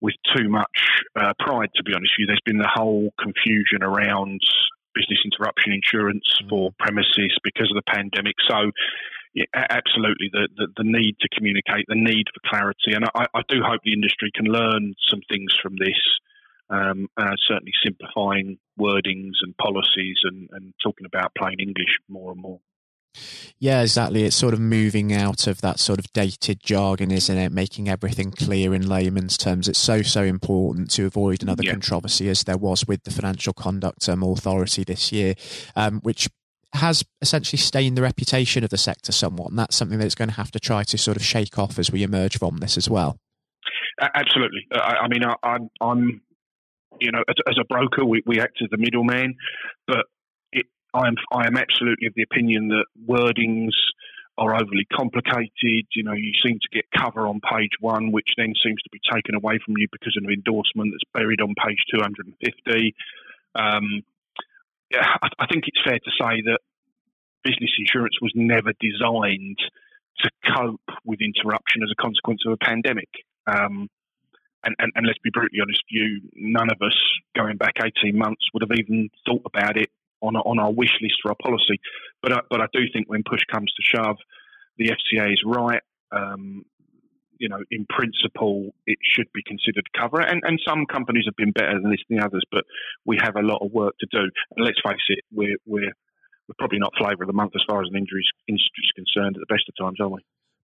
with 0.00 0.14
too 0.36 0.48
much 0.48 0.78
uh, 1.16 1.32
pride. 1.38 1.70
To 1.76 1.82
be 1.82 1.94
honest 1.94 2.12
with 2.18 2.24
you, 2.24 2.26
there's 2.26 2.42
been 2.44 2.58
the 2.58 2.70
whole 2.72 3.10
confusion 3.20 3.82
around 3.82 4.40
business 4.94 5.18
interruption 5.24 5.72
insurance 5.72 6.24
mm. 6.42 6.48
for 6.48 6.70
premises 6.78 7.36
because 7.42 7.70
of 7.70 7.76
the 7.76 7.92
pandemic. 7.92 8.34
So 8.48 8.70
yeah, 9.34 9.44
absolutely. 9.54 10.30
The, 10.32 10.48
the, 10.56 10.68
the 10.76 10.84
need 10.84 11.16
to 11.20 11.28
communicate, 11.34 11.86
the 11.88 11.96
need 11.96 12.26
for 12.32 12.48
clarity, 12.48 12.94
and 12.94 13.04
I, 13.14 13.26
I 13.34 13.42
do 13.48 13.62
hope 13.62 13.80
the 13.84 13.92
industry 13.92 14.30
can 14.34 14.46
learn 14.46 14.94
some 15.10 15.20
things 15.28 15.52
from 15.60 15.74
this. 15.78 15.98
Um, 16.70 17.08
uh, 17.18 17.34
certainly 17.46 17.72
simplifying 17.84 18.56
wordings 18.80 19.34
and 19.42 19.54
policies 19.58 20.16
and, 20.24 20.48
and 20.52 20.72
talking 20.82 21.04
about 21.04 21.34
plain 21.36 21.60
English 21.60 21.98
more 22.08 22.32
and 22.32 22.40
more. 22.40 22.60
Yeah, 23.58 23.82
exactly. 23.82 24.24
It's 24.24 24.34
sort 24.34 24.54
of 24.54 24.60
moving 24.60 25.12
out 25.12 25.46
of 25.46 25.60
that 25.60 25.78
sort 25.78 25.98
of 25.98 26.12
dated 26.12 26.60
jargon, 26.62 27.10
isn't 27.10 27.36
it? 27.36 27.52
Making 27.52 27.88
everything 27.88 28.30
clear 28.30 28.74
in 28.74 28.88
layman's 28.88 29.36
terms. 29.36 29.68
It's 29.68 29.78
so, 29.78 30.02
so 30.02 30.22
important 30.22 30.90
to 30.92 31.06
avoid 31.06 31.42
another 31.42 31.62
yeah. 31.62 31.72
controversy 31.72 32.28
as 32.28 32.44
there 32.44 32.56
was 32.56 32.86
with 32.86 33.04
the 33.04 33.10
Financial 33.10 33.52
Conduct 33.52 34.08
um, 34.08 34.22
Authority 34.22 34.84
this 34.84 35.12
year, 35.12 35.34
um, 35.76 36.00
which 36.00 36.28
has 36.74 37.04
essentially 37.22 37.58
stained 37.58 37.96
the 37.96 38.02
reputation 38.02 38.64
of 38.64 38.70
the 38.70 38.78
sector 38.78 39.12
somewhat, 39.12 39.50
and 39.50 39.58
that's 39.58 39.76
something 39.76 39.98
that 39.98 40.06
it's 40.06 40.14
going 40.14 40.28
to 40.28 40.34
have 40.34 40.50
to 40.52 40.60
try 40.60 40.82
to 40.84 40.98
sort 40.98 41.16
of 41.16 41.24
shake 41.24 41.58
off 41.58 41.78
as 41.78 41.90
we 41.90 42.02
emerge 42.02 42.38
from 42.38 42.58
this 42.58 42.76
as 42.76 42.90
well. 42.90 43.16
Absolutely. 44.00 44.66
I, 44.72 44.96
I 45.02 45.08
mean, 45.08 45.24
I, 45.24 45.54
am 45.54 45.70
I'm, 45.80 46.20
you 47.00 47.12
know, 47.12 47.22
as, 47.28 47.36
as, 47.48 47.56
a 47.60 47.64
broker, 47.64 48.04
we, 48.04 48.22
we 48.26 48.40
act 48.40 48.58
as 48.62 48.68
the 48.70 48.76
middleman, 48.76 49.36
but 49.86 50.06
it, 50.52 50.66
I 50.92 51.06
am 51.06 51.14
I 51.32 51.46
am 51.46 51.56
absolutely 51.56 52.08
of 52.08 52.14
the 52.16 52.22
opinion 52.22 52.68
that 52.68 52.86
wordings 53.08 53.72
are 54.36 54.54
overly 54.54 54.86
complicated. 54.92 55.86
You 55.94 56.02
know, 56.02 56.12
you 56.12 56.32
seem 56.44 56.58
to 56.58 56.68
get 56.72 56.86
cover 56.96 57.28
on 57.28 57.40
page 57.40 57.72
one, 57.80 58.10
which 58.10 58.28
then 58.36 58.52
seems 58.64 58.82
to 58.82 58.90
be 58.90 59.00
taken 59.12 59.36
away 59.36 59.60
from 59.64 59.74
you 59.78 59.86
because 59.92 60.16
of 60.18 60.24
an 60.24 60.32
endorsement 60.32 60.92
that's 60.92 61.12
buried 61.12 61.40
on 61.40 61.54
page 61.64 61.78
250. 61.94 62.94
Um, 63.54 64.02
I, 64.92 65.28
I 65.38 65.46
think 65.46 65.64
it's 65.66 65.80
fair 65.84 65.98
to 65.98 66.10
say 66.20 66.42
that 66.46 66.58
business 67.42 67.70
insurance 67.78 68.14
was 68.20 68.32
never 68.34 68.72
designed 68.80 69.58
to 70.20 70.30
cope 70.56 70.80
with 71.04 71.20
interruption 71.20 71.82
as 71.82 71.90
a 71.90 72.00
consequence 72.00 72.42
of 72.46 72.52
a 72.52 72.56
pandemic. 72.56 73.08
Um, 73.46 73.88
and, 74.64 74.74
and, 74.78 74.92
and, 74.94 75.06
let's 75.06 75.18
be 75.18 75.30
brutally 75.30 75.60
honest, 75.60 75.82
you 75.90 76.22
none 76.34 76.70
of 76.70 76.80
us 76.80 76.96
going 77.36 77.58
back 77.58 77.74
18 77.78 78.16
months 78.16 78.48
would 78.54 78.62
have 78.62 78.78
even 78.78 79.10
thought 79.26 79.42
about 79.44 79.76
it 79.76 79.90
on, 80.22 80.36
on 80.36 80.58
our 80.58 80.72
wish 80.72 80.92
list 81.02 81.16
for 81.22 81.30
our 81.30 81.36
policy. 81.42 81.78
But 82.22 82.32
I, 82.32 82.40
but 82.48 82.60
I 82.62 82.66
do 82.72 82.80
think 82.92 83.08
when 83.08 83.22
push 83.28 83.42
comes 83.52 83.70
to 83.74 83.82
shove, 83.82 84.16
the 84.78 84.88
FCA 84.88 85.32
is 85.32 85.42
right. 85.44 85.82
Um, 86.12 86.64
you 87.38 87.48
know, 87.48 87.58
in 87.70 87.86
principle, 87.88 88.74
it 88.86 88.98
should 89.02 89.26
be 89.32 89.42
considered 89.46 89.84
cover. 89.98 90.20
And, 90.20 90.42
and 90.44 90.60
some 90.66 90.86
companies 90.86 91.24
have 91.26 91.36
been 91.36 91.52
better 91.52 91.80
than 91.80 91.90
this 91.90 92.00
than 92.08 92.18
the 92.18 92.24
others, 92.24 92.44
but 92.50 92.64
we 93.04 93.18
have 93.22 93.36
a 93.36 93.42
lot 93.42 93.64
of 93.64 93.72
work 93.72 93.94
to 94.00 94.06
do. 94.10 94.22
And 94.56 94.64
let's 94.64 94.80
face 94.84 95.04
it, 95.08 95.24
we're, 95.32 95.56
we're, 95.66 95.92
we're 96.48 96.58
probably 96.58 96.78
not 96.78 96.92
flavour 96.98 97.24
of 97.24 97.28
the 97.28 97.32
month 97.32 97.52
as 97.54 97.64
far 97.68 97.82
as 97.82 97.88
an 97.90 97.96
injury 97.96 98.24
is 98.48 98.92
concerned 98.94 99.36
at 99.36 99.40
the 99.40 99.52
best 99.52 99.68
of 99.68 99.74
times, 99.76 99.98
are 100.00 100.08
we? 100.08 100.20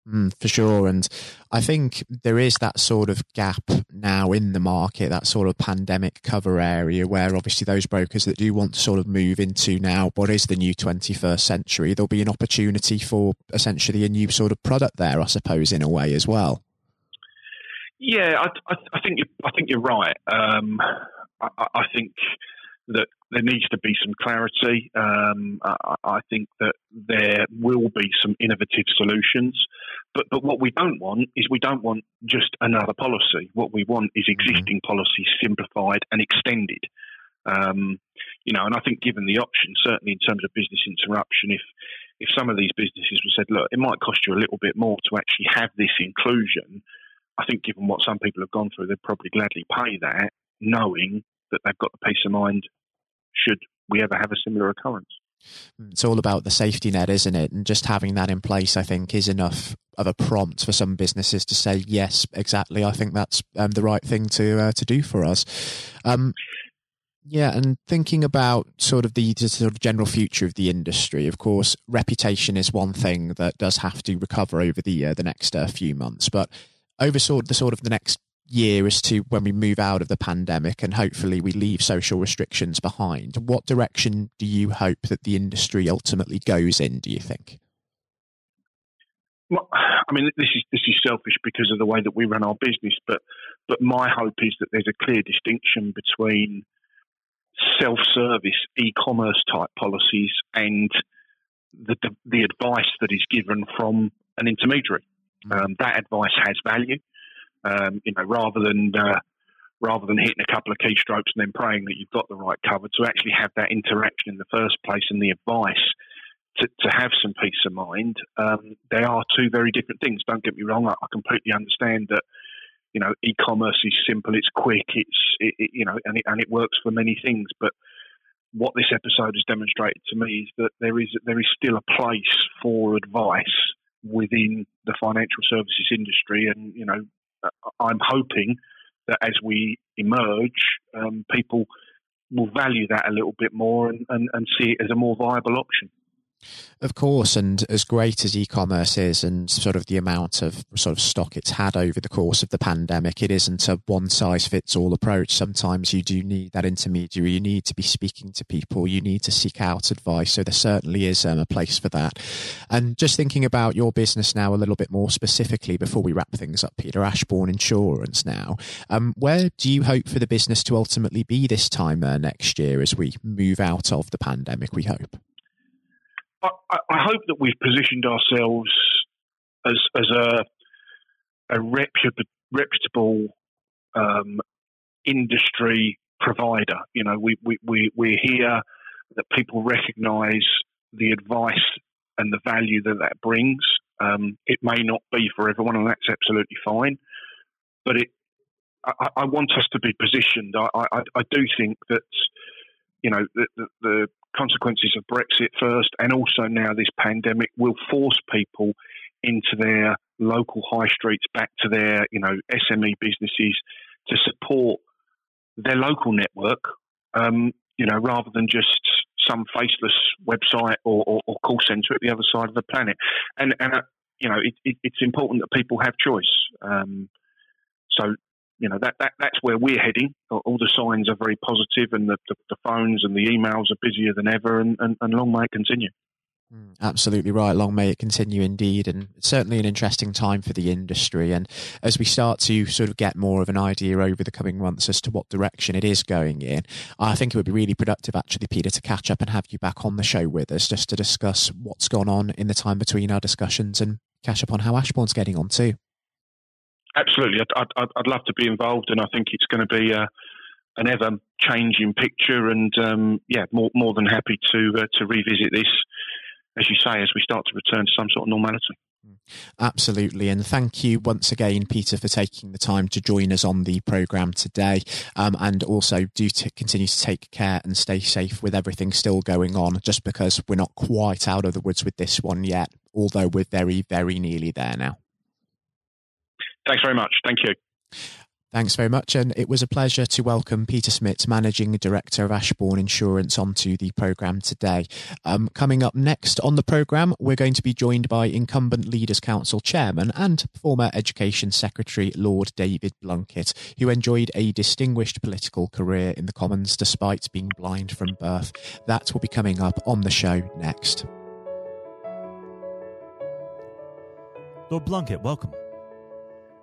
Mm, 0.09 0.33
for 0.40 0.49
sure. 0.49 0.87
And 0.87 1.07
I 1.52 1.61
think 1.61 2.04
there 2.23 2.38
is 2.38 2.57
that 2.61 2.80
sort 2.80 3.11
of 3.11 3.23
gap 3.35 3.62
now 3.92 4.33
in 4.33 4.52
the 4.54 4.61
market, 4.61 5.11
that 5.11 5.26
sort 5.26 5.47
of 5.47 5.59
pandemic 5.59 6.23
cover 6.23 6.59
area 6.59 7.07
where 7.07 7.37
obviously 7.37 7.64
those 7.64 7.87
brokers 7.87 8.25
that 8.25 8.38
do 8.38 8.54
want 8.54 8.75
to 8.75 8.80
sort 8.80 8.99
of 8.99 9.07
move 9.07 9.38
into 9.38 9.78
now 9.78 10.11
what 10.14 10.30
is 10.30 10.47
the 10.47 10.57
new 10.57 10.75
21st 10.75 11.40
century, 11.40 11.95
there'll 11.95 12.09
be 12.09 12.23
an 12.23 12.28
opportunity 12.28 12.99
for 12.99 13.35
essentially 13.52 14.04
a 14.04 14.09
new 14.09 14.28
sort 14.30 14.52
of 14.52 14.62
product 14.62 14.97
there, 14.97 15.21
I 15.21 15.26
suppose, 15.26 15.71
in 15.71 15.83
a 15.83 15.88
way 15.88 16.14
as 16.14 16.26
well. 16.26 16.62
Yeah, 17.99 18.40
I, 18.40 18.47
I, 18.73 18.76
I 18.95 19.00
think 19.00 19.19
you, 19.19 19.25
I 19.45 19.50
think 19.50 19.69
you're 19.69 19.80
right. 19.80 20.16
Um, 20.26 20.80
I, 21.40 21.66
I, 21.75 21.83
think 21.95 22.12
that 22.88 23.07
there 23.30 23.42
needs 23.42 23.69
to 23.69 23.78
be 23.78 23.92
some 24.02 24.14
clarity. 24.19 24.90
Um, 24.95 25.61
I, 25.62 25.95
I, 26.02 26.21
think 26.30 26.49
that 26.61 26.73
there 26.92 27.45
will 27.50 27.90
be 27.95 28.11
some 28.23 28.37
innovative 28.40 28.85
solutions, 28.97 29.62
but 30.14 30.26
but 30.31 30.43
what 30.43 30.61
we 30.61 30.71
don't 30.71 31.00
want 31.00 31.29
is 31.37 31.49
we 31.50 31.59
don't 31.59 31.83
want 31.83 32.05
just 32.25 32.57
another 32.61 32.95
policy. 32.95 33.50
What 33.55 33.73
we 33.73 33.85
want 33.85 34.11
is 34.14 34.25
mm-hmm. 34.25 34.40
existing 34.40 34.81
mm-hmm. 34.83 34.90
policies 34.90 35.29
simplified 35.43 36.02
and 36.11 36.21
extended. 36.21 36.85
Um, 37.47 37.99
you 38.45 38.52
know, 38.52 38.67
and 38.67 38.75
I 38.75 38.81
think 38.81 39.00
given 39.00 39.25
the 39.25 39.38
option, 39.38 39.73
certainly 39.83 40.12
in 40.12 40.19
terms 40.19 40.45
of 40.45 40.52
business 40.55 40.81
interruption, 40.87 41.50
if 41.50 41.62
if 42.21 42.29
some 42.37 42.50
of 42.50 42.57
these 42.57 42.71
businesses 42.76 43.23
were 43.25 43.33
said, 43.35 43.47
look, 43.49 43.69
it 43.71 43.79
might 43.79 44.00
cost 44.00 44.21
you 44.26 44.35
a 44.35 44.40
little 44.43 44.59
bit 44.61 44.76
more 44.76 44.97
to 45.09 45.17
actually 45.17 45.49
have 45.55 45.71
this 45.76 45.95
inclusion. 45.99 46.83
I 47.38 47.45
think, 47.49 47.64
given 47.64 47.88
what 47.88 48.05
some 48.05 48.19
people 48.19 48.43
have 48.43 48.50
gone 48.50 48.69
through, 48.75 48.88
they'd 48.88 49.02
probably 49.02 49.31
gladly 49.31 49.64
pay 49.71 49.97
that, 50.02 50.31
knowing 50.61 51.25
that 51.50 51.61
they've 51.64 51.79
got 51.79 51.93
the 51.93 52.05
peace 52.05 52.21
of 52.26 52.33
mind 52.33 52.64
should 53.33 53.59
we 53.88 54.02
ever 54.02 54.14
have 54.14 54.33
a 54.33 54.43
similar 54.45 54.69
occurrence. 54.69 55.09
It's 55.90 56.04
all 56.04 56.18
about 56.18 56.44
the 56.44 56.50
safety 56.50 56.90
net, 56.90 57.11
isn't 57.11 57.35
it? 57.35 57.52
And 57.52 57.66
just 57.66 57.87
having 57.87 58.14
that 58.14 58.30
in 58.30 58.40
place, 58.40 58.76
I 58.76 58.82
think, 58.82 59.14
is 59.14 59.28
enough 59.28 59.76
of 59.99 60.06
a 60.06 60.14
prompt 60.14 60.64
for 60.64 60.73
some 60.73 60.97
businesses 60.97 61.44
to 61.47 61.54
say, 61.54 61.85
yes, 61.87 62.26
exactly. 62.32 62.85
I 62.85 62.92
think 62.92 63.14
that's 63.14 63.42
um, 63.56 63.73
the 63.73 63.82
right 63.82 64.02
thing 64.02 64.26
to 64.26 64.61
uh, 64.61 64.73
to 64.73 64.85
do 64.85 65.02
for 65.02 65.25
us. 65.25 65.44
Um, 66.04 66.35
yeah, 67.25 67.54
and 67.54 67.76
thinking 67.87 68.25
about 68.25 68.66
sort 68.78 69.04
of 69.04 69.14
the, 69.14 69.35
the, 69.35 69.49
sort 69.49 69.70
of 69.70 69.78
general 69.78 70.06
future 70.06 70.47
of 70.47 70.54
the 70.54 70.70
industry, 70.70 71.26
of 71.26 71.38
course, 71.38 71.76
reputation 71.87 72.56
is 72.56 72.73
one 72.73 72.92
thing 72.92 73.28
that 73.35 73.59
does 73.59 73.78
have 73.78 74.02
to 74.04 74.16
recover 74.16 74.61
over 74.61 74.80
the 74.80 75.06
uh, 75.06 75.14
the 75.14 75.23
next 75.23 75.54
uh, 75.54 75.66
few 75.66 75.94
months, 75.94 76.28
but 76.28 76.50
over 76.99 77.18
sort 77.18 77.49
the 77.49 77.54
sort 77.54 77.73
of 77.73 77.82
the 77.82 77.90
next 77.90 78.18
year 78.52 78.87
as 78.87 79.00
to 79.02 79.21
when 79.28 79.45
we 79.45 79.52
move 79.52 79.78
out 79.78 80.02
of 80.02 80.09
the 80.09 80.16
pandemic 80.16 80.83
and 80.83 80.95
hopefully 80.95 81.40
we 81.40 81.52
leave 81.52 81.83
social 81.83 82.19
restrictions 82.19 82.80
behind. 82.80 83.37
What 83.37 83.66
direction 83.66 84.30
do 84.38 84.47
you 84.47 84.71
hope 84.71 85.02
that 85.09 85.23
the 85.23 85.37
industry 85.37 85.88
ultimately 85.88 86.38
goes 86.38 86.80
in, 86.80 86.99
do 86.99 87.11
you 87.11 87.21
think? 87.21 87.59
Well, 89.49 89.69
I 89.73 90.12
mean, 90.12 90.30
this 90.37 90.49
is 90.54 90.64
this 90.71 90.83
is 90.87 91.00
selfish 91.04 91.35
because 91.42 91.71
of 91.73 91.78
the 91.78 91.87
way 91.87 92.00
that 92.02 92.14
we 92.14 92.25
run 92.25 92.45
our 92.45 92.57
business, 92.61 92.95
but 93.07 93.21
but 93.66 93.80
my 93.80 94.09
hope 94.09 94.35
is 94.38 94.54
that 94.61 94.69
there's 94.71 94.88
a 94.88 95.04
clear 95.04 95.23
distinction 95.23 95.92
between 95.95 96.64
self-service 97.80 98.66
e-commerce 98.78 99.42
type 99.52 99.71
policies 99.78 100.30
and 100.54 100.90
the 101.73 101.97
the 102.26 102.42
advice 102.42 102.90
that 103.00 103.11
is 103.11 103.25
given 103.30 103.64
from 103.76 104.12
an 104.38 104.47
intermediary. 104.47 105.04
Mm. 105.47 105.64
Um, 105.64 105.76
that 105.78 105.99
advice 105.99 106.33
has 106.45 106.57
value 106.64 106.99
um, 107.64 108.00
you 108.05 108.12
know, 108.17 108.25
rather 108.25 108.61
than 108.61 108.93
uh, 108.97 109.19
rather 109.81 110.07
than 110.07 110.19
hitting 110.19 110.45
a 110.47 110.52
couple 110.52 110.73
of 110.73 110.79
keystrokes 110.79 111.33
and 111.35 111.38
then 111.40 111.52
praying 111.55 111.85
that 111.87 111.95
you've 111.97 112.11
got 112.11 112.29
the 112.29 112.37
right 112.37 112.59
cover, 112.69 112.88
to 112.88 113.07
actually 113.07 113.33
have 113.38 113.50
that 113.57 113.71
interaction 113.71 114.33
in 114.33 114.37
the 114.37 114.45
first 114.50 114.76
place 114.85 115.05
and 115.11 115.23
the 115.23 115.31
advice 115.31 115.87
to, 116.59 116.69
to 116.81 116.88
have 116.90 117.11
some 117.23 117.33
peace 117.43 117.55
of 117.67 117.73
mind. 117.73 118.17
Um, 118.37 118.76
they 118.90 119.02
are 119.02 119.25
two 119.37 119.49
very 119.50 119.71
different 119.73 120.00
things. 120.00 120.23
Don't 120.26 120.45
get 120.45 120.57
me 120.57 120.64
wrong. 120.64 120.87
I, 120.87 120.93
I 120.93 121.07
completely 121.12 121.52
understand 121.52 122.09
that. 122.11 122.23
You 122.93 122.99
know, 122.99 123.14
e-commerce 123.23 123.81
is 123.85 123.97
simple. 124.05 124.35
It's 124.35 124.49
quick. 124.52 124.87
It's 124.97 125.21
it, 125.38 125.55
it, 125.59 125.71
you 125.73 125.85
know, 125.85 125.97
and 126.05 126.19
it, 126.19 126.25
and 126.26 126.40
it 126.40 126.50
works 126.50 126.76
for 126.83 126.90
many 126.90 127.17
things. 127.25 127.47
But 127.61 127.71
what 128.52 128.73
this 128.75 128.90
episode 128.93 129.37
has 129.37 129.45
demonstrated 129.47 130.02
to 130.09 130.17
me 130.17 130.43
is 130.43 130.49
that 130.59 130.71
there 130.81 130.99
is 130.99 131.09
there 131.25 131.38
is 131.38 131.47
still 131.55 131.76
a 131.76 131.97
place 131.97 132.35
for 132.61 132.97
advice 132.97 133.45
within 134.02 134.67
the 134.87 134.95
financial 135.00 135.43
services 135.49 135.88
industry, 135.93 136.50
and 136.55 136.75
you 136.75 136.85
know, 136.85 137.00
I'm 137.78 137.99
hoping 138.00 138.56
that 139.09 139.18
as 139.23 139.32
we 139.42 139.78
emerge, 139.97 140.61
um, 140.97 141.25
people 141.30 141.66
will 142.30 142.50
value 142.56 142.87
that 142.88 143.09
a 143.09 143.12
little 143.12 143.35
bit 143.38 143.52
more 143.52 143.88
and, 143.88 144.06
and, 144.09 144.28
and 144.32 144.47
see 144.59 144.70
it 144.70 144.85
as 144.85 144.90
a 144.90 144.94
more 144.94 145.16
viable 145.16 145.59
option. 145.59 145.90
Of 146.82 146.94
course, 146.94 147.37
and 147.37 147.62
as 147.68 147.85
great 147.85 148.25
as 148.25 148.35
e-commerce 148.35 148.97
is, 148.97 149.23
and 149.23 149.50
sort 149.50 149.76
of 149.76 149.85
the 149.85 149.99
amount 149.99 150.40
of 150.40 150.64
sort 150.75 150.92
of 150.92 151.00
stock 151.00 151.37
it's 151.37 151.50
had 151.50 151.76
over 151.76 152.00
the 152.00 152.09
course 152.09 152.42
of 152.42 152.49
the 152.49 152.59
pandemic, 152.59 153.23
it 153.23 153.30
isn't 153.30 153.68
a 153.68 153.80
one-size-fits-all 153.87 154.94
approach. 154.94 155.32
Sometimes 155.32 155.92
you 155.92 156.02
do 156.02 156.23
need 156.23 156.52
that 156.52 156.64
intermediary. 156.64 157.32
You 157.32 157.40
need 157.40 157.66
to 157.66 157.75
be 157.75 157.82
speaking 157.82 158.32
to 158.32 158.47
people. 158.47 158.87
You 158.87 159.02
need 159.02 159.23
to 159.25 159.30
seek 159.30 159.61
out 159.61 159.90
advice. 159.90 160.32
So 160.32 160.42
there 160.42 160.54
certainly 160.54 161.04
is 161.04 161.26
um, 161.26 161.38
a 161.38 161.44
place 161.44 161.78
for 161.78 161.90
that. 161.90 162.18
And 162.70 162.97
just 162.97 163.14
thinking 163.14 163.44
about 163.44 163.76
your 163.76 163.92
business 163.92 164.35
now 164.35 164.54
a 164.54 164.56
little 164.56 164.76
bit 164.76 164.90
more 164.90 165.11
specifically 165.11 165.76
before 165.76 166.02
we 166.02 166.12
wrap 166.12 166.32
things 166.32 166.64
up, 166.64 166.73
Peter 166.78 167.02
Ashbourne 167.02 167.50
Insurance. 167.50 168.25
Now, 168.25 168.56
um, 168.88 169.12
where 169.18 169.50
do 169.59 169.70
you 169.70 169.82
hope 169.82 170.09
for 170.09 170.18
the 170.18 170.26
business 170.26 170.64
to 170.64 170.76
ultimately 170.76 171.25
be 171.25 171.47
this 171.47 171.68
time 171.68 172.02
uh, 172.02 172.16
next 172.16 172.59
year 172.59 172.80
as 172.80 172.97
we 172.97 173.16
move 173.23 173.61
out 173.61 173.92
of 173.92 174.11
the 174.11 174.18
pandemic? 174.18 174.73
We 174.73 174.85
hope. 174.85 175.18
I, 176.42 177.02
hope 177.04 177.23
that 177.26 177.37
we've 177.38 177.59
positioned 177.62 178.04
ourselves 178.06 178.70
as 179.66 179.78
as 179.97 180.11
a 180.11 180.44
a 181.50 181.61
reputable, 181.61 182.30
reputable 182.52 183.28
um, 183.94 184.40
industry 185.04 185.99
provider. 186.20 186.78
You 186.94 187.04
know, 187.04 187.18
we, 187.18 187.37
we, 187.42 187.59
we, 187.64 187.90
we're 187.97 188.18
here 188.23 188.61
that 189.16 189.25
people 189.35 189.62
recognise 189.62 190.47
the 190.92 191.11
advice 191.11 191.54
and 192.18 192.32
the 192.32 192.38
value 192.44 192.82
that 192.82 192.99
that 193.00 193.20
brings. 193.20 193.62
Um, 194.00 194.38
it 194.47 194.61
may 194.62 194.82
not 194.82 195.02
be 195.12 195.28
for 195.35 195.50
everyone, 195.50 195.76
and 195.76 195.87
that's 195.87 196.09
absolutely 196.09 196.56
fine. 196.64 196.99
But 197.85 197.97
it, 197.97 198.09
I, 198.85 199.09
I 199.16 199.25
want 199.25 199.52
us 199.56 199.66
to 199.73 199.80
be 199.80 199.92
positioned. 199.92 200.54
I, 200.56 200.68
I, 200.75 201.02
I 201.14 201.23
do 201.30 201.42
think 201.59 201.78
that 201.88 202.02
you 203.02 203.11
know 203.11 203.26
the, 203.35 203.66
the, 203.82 204.06
consequences 204.37 204.96
of 204.96 205.04
Brexit 205.10 205.49
first, 205.58 205.90
and 205.99 206.12
also 206.12 206.49
now 206.49 206.72
this 206.75 206.88
pandemic 206.99 207.50
will 207.56 207.75
force 207.90 208.18
people 208.32 208.72
into 209.22 209.56
their 209.58 209.96
local 210.18 210.62
high 210.70 210.88
streets, 210.88 211.25
back 211.34 211.50
to 211.60 211.68
their 211.68 212.06
you 212.10 212.20
know 212.20 212.37
SME 212.52 212.94
businesses 213.00 213.58
to 214.08 214.16
support 214.25 214.80
their 215.56 215.76
local 215.76 216.12
network. 216.12 216.60
Um, 217.14 217.52
you 217.76 217.87
know, 217.87 217.99
rather 217.99 218.28
than 218.34 218.46
just 218.46 218.78
some 219.28 219.44
faceless 219.54 219.96
website 220.26 220.76
or, 220.84 221.02
or, 221.06 221.20
or, 221.26 221.37
call 221.42 221.58
center 221.66 221.94
at 221.94 222.00
the 222.02 222.10
other 222.10 222.22
side 222.30 222.49
of 222.49 222.54
the 222.54 222.62
planet. 222.62 222.96
And 223.38 223.54
and 223.58 223.75
uh, 223.75 223.82
you 224.18 224.28
know, 224.28 224.37
it, 224.42 224.54
it, 224.64 224.76
it's 224.82 224.99
important 225.00 225.40
that 225.40 225.56
people 225.56 225.78
have 225.82 225.94
choice. 225.99 226.30
Um, 226.62 227.08
so 227.99 228.14
you 228.61 228.69
know 228.69 228.79
that, 228.81 228.95
that 229.00 229.12
that's 229.19 229.38
where 229.43 229.59
we're 229.59 229.81
heading. 229.81 230.14
All 230.31 230.59
the 230.59 230.71
signs 230.76 231.09
are 231.09 231.17
very 231.17 231.37
positive, 231.37 231.93
and 231.93 232.09
the, 232.09 232.17
the, 232.29 232.35
the 232.50 232.57
phones 232.62 233.05
and 233.05 233.17
the 233.17 233.26
emails 233.26 233.73
are 233.73 233.81
busier 233.83 234.12
than 234.14 234.29
ever, 234.29 234.61
and, 234.61 234.76
and, 234.79 234.97
and 235.00 235.14
long 235.14 235.33
may 235.33 235.45
it 235.45 235.50
continue. 235.50 235.88
Mm, 236.52 236.75
absolutely 236.81 237.31
right. 237.31 237.55
Long 237.55 237.75
may 237.76 237.90
it 237.90 237.99
continue 237.99 238.43
indeed. 238.43 238.88
And 238.88 239.09
certainly 239.21 239.61
an 239.61 239.64
interesting 239.64 240.12
time 240.12 240.43
for 240.43 240.52
the 240.52 240.71
industry. 240.73 241.33
And 241.33 241.49
as 241.81 241.97
we 241.97 242.05
start 242.05 242.40
to 242.40 242.67
sort 242.67 242.88
of 242.88 242.97
get 242.97 243.14
more 243.14 243.40
of 243.40 243.49
an 243.49 243.57
idea 243.57 243.99
over 243.99 244.25
the 244.25 244.33
coming 244.33 244.59
months 244.59 244.88
as 244.88 245.00
to 245.02 245.12
what 245.12 245.29
direction 245.29 245.76
it 245.76 245.85
is 245.85 246.02
going 246.02 246.43
in, 246.43 246.62
I 246.99 247.14
think 247.14 247.35
it 247.35 247.38
would 247.38 247.47
be 247.47 247.52
really 247.52 247.75
productive, 247.75 248.17
actually, 248.17 248.49
Peter, 248.50 248.71
to 248.71 248.83
catch 248.83 249.12
up 249.12 249.21
and 249.21 249.31
have 249.31 249.45
you 249.50 249.59
back 249.61 249.85
on 249.85 249.97
the 249.97 250.02
show 250.02 250.29
with 250.29 250.50
us 250.50 250.67
just 250.67 250.88
to 250.88 250.97
discuss 250.97 251.52
what's 251.52 251.87
gone 251.87 252.09
on 252.09 252.31
in 252.31 252.49
the 252.49 252.55
time 252.55 252.79
between 252.79 253.12
our 253.12 253.21
discussions 253.21 253.81
and 253.81 253.99
catch 254.25 254.43
up 254.43 254.52
on 254.52 254.61
how 254.61 254.76
Ashbourne's 254.76 255.12
getting 255.12 255.38
on 255.38 255.49
too. 255.49 255.75
Absolutely, 256.97 257.40
I'd, 257.40 257.73
I'd, 257.76 257.88
I'd, 257.97 258.06
love 258.06 258.25
to 258.26 258.32
be 258.35 258.47
involved, 258.47 258.87
and 258.88 259.00
I 259.00 259.06
think 259.12 259.28
it's 259.32 259.47
going 259.47 259.66
to 259.66 259.75
be 259.75 259.92
a, 259.92 260.09
an 260.76 260.88
ever 260.88 261.11
changing 261.38 261.94
picture. 261.94 262.49
And 262.49 262.73
um, 262.82 263.20
yeah, 263.28 263.44
more 263.52 263.70
more 263.75 263.94
than 263.94 264.06
happy 264.06 264.38
to 264.52 264.73
uh, 264.76 264.87
to 264.99 265.06
revisit 265.06 265.50
this, 265.52 265.70
as 266.59 266.68
you 266.68 266.76
say, 266.76 267.00
as 267.00 267.11
we 267.14 267.23
start 267.23 267.44
to 267.47 267.52
return 267.54 267.87
to 267.87 267.92
some 267.97 268.09
sort 268.12 268.25
of 268.25 268.28
normality. 268.28 268.76
Absolutely. 269.59 270.28
And 270.28 270.44
thank 270.44 270.82
you 270.85 270.99
once 271.00 271.32
again, 271.32 271.66
Peter, 271.66 271.97
for 271.97 272.09
taking 272.09 272.52
the 272.52 272.59
time 272.59 272.88
to 272.88 273.00
join 273.00 273.32
us 273.32 273.44
on 273.44 273.64
the 273.64 273.80
programme 273.80 274.32
today. 274.32 274.82
Um, 275.16 275.37
and 275.38 275.62
also 275.62 276.06
do 276.14 276.28
to 276.28 276.50
continue 276.50 276.87
to 276.87 277.00
take 277.00 277.30
care 277.30 277.61
and 277.64 277.76
stay 277.76 278.00
safe 278.00 278.42
with 278.42 278.54
everything 278.54 278.92
still 278.92 279.20
going 279.20 279.56
on, 279.56 279.78
just 279.82 280.04
because 280.04 280.42
we're 280.49 280.56
not 280.56 280.75
quite 280.75 281.28
out 281.28 281.44
of 281.44 281.54
the 281.54 281.61
woods 281.61 281.85
with 281.85 281.97
this 281.97 282.18
one 282.18 282.44
yet, 282.44 282.70
although 282.94 283.28
we're 283.28 283.44
very, 283.44 283.82
very 283.88 284.18
nearly 284.18 284.50
there 284.50 284.75
now. 284.76 284.99
Thanks 286.67 286.83
very 286.83 286.95
much. 286.95 287.12
Thank 287.25 287.38
you. 287.45 287.55
Thanks 288.52 288.75
very 288.75 288.88
much. 288.88 289.14
And 289.14 289.33
it 289.37 289.49
was 289.49 289.62
a 289.62 289.69
pleasure 289.69 290.07
to 290.07 290.23
welcome 290.23 290.67
Peter 290.67 290.90
Smits, 290.90 291.29
Managing 291.29 291.71
Director 291.75 292.25
of 292.25 292.33
Ashbourne 292.33 292.81
Insurance, 292.81 293.38
onto 293.38 293.76
the 293.76 293.93
programme 293.93 294.40
today. 294.40 294.87
Um, 295.25 295.49
coming 295.55 295.85
up 295.85 295.95
next 295.95 296.40
on 296.40 296.57
the 296.57 296.64
programme, 296.64 297.14
we're 297.21 297.37
going 297.37 297.55
to 297.55 297.62
be 297.62 297.73
joined 297.73 298.09
by 298.09 298.26
incumbent 298.26 298.87
Leaders 298.87 299.21
Council 299.21 299.61
Chairman 299.61 300.11
and 300.17 300.47
former 300.61 300.90
Education 300.93 301.52
Secretary 301.52 302.11
Lord 302.17 302.50
David 302.57 302.93
Blunkett, 303.05 303.52
who 303.79 303.88
enjoyed 303.88 304.33
a 304.35 304.50
distinguished 304.50 305.23
political 305.23 305.69
career 305.69 306.12
in 306.17 306.26
the 306.26 306.33
Commons 306.33 306.76
despite 306.76 307.31
being 307.31 307.50
blind 307.57 307.97
from 307.97 308.17
birth. 308.19 308.81
That 308.88 309.12
will 309.12 309.21
be 309.21 309.29
coming 309.29 309.61
up 309.61 309.79
on 309.87 310.00
the 310.00 310.11
show 310.11 310.43
next. 310.57 311.07
Lord 314.73 314.87
Blunkett, 314.87 315.23
welcome. 315.23 315.52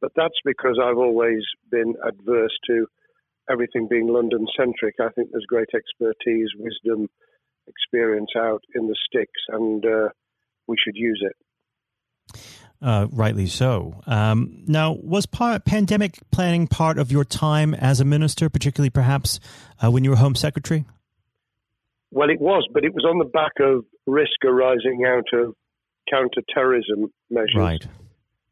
But 0.00 0.12
that's 0.14 0.38
because 0.44 0.78
I've 0.82 0.98
always 0.98 1.42
been 1.70 1.94
adverse 2.06 2.56
to 2.68 2.86
everything 3.50 3.88
being 3.88 4.08
London 4.08 4.46
centric. 4.56 4.96
I 5.00 5.08
think 5.14 5.30
there's 5.30 5.46
great 5.48 5.68
expertise, 5.74 6.48
wisdom, 6.58 7.08
experience 7.66 8.30
out 8.36 8.62
in 8.74 8.86
the 8.86 8.96
sticks, 9.08 9.40
and 9.48 9.84
uh, 9.84 10.08
we 10.66 10.76
should 10.82 10.96
use 10.96 11.22
it. 11.22 12.36
Uh, 12.82 13.06
rightly 13.10 13.46
so. 13.46 14.02
Um, 14.06 14.64
now, 14.66 14.92
was 14.92 15.26
pandemic 15.26 16.18
planning 16.30 16.66
part 16.66 16.98
of 16.98 17.10
your 17.10 17.24
time 17.24 17.74
as 17.74 18.00
a 18.00 18.04
minister, 18.04 18.50
particularly 18.50 18.90
perhaps 18.90 19.40
uh, 19.82 19.90
when 19.90 20.04
you 20.04 20.10
were 20.10 20.16
Home 20.16 20.34
Secretary? 20.34 20.84
Well, 22.10 22.30
it 22.30 22.40
was, 22.40 22.68
but 22.72 22.84
it 22.84 22.94
was 22.94 23.04
on 23.04 23.18
the 23.18 23.24
back 23.24 23.52
of 23.60 23.84
risk 24.06 24.44
arising 24.44 25.04
out 25.06 25.26
of 25.32 25.54
counter-terrorism 26.10 27.12
measures. 27.30 27.54
Right. 27.56 27.86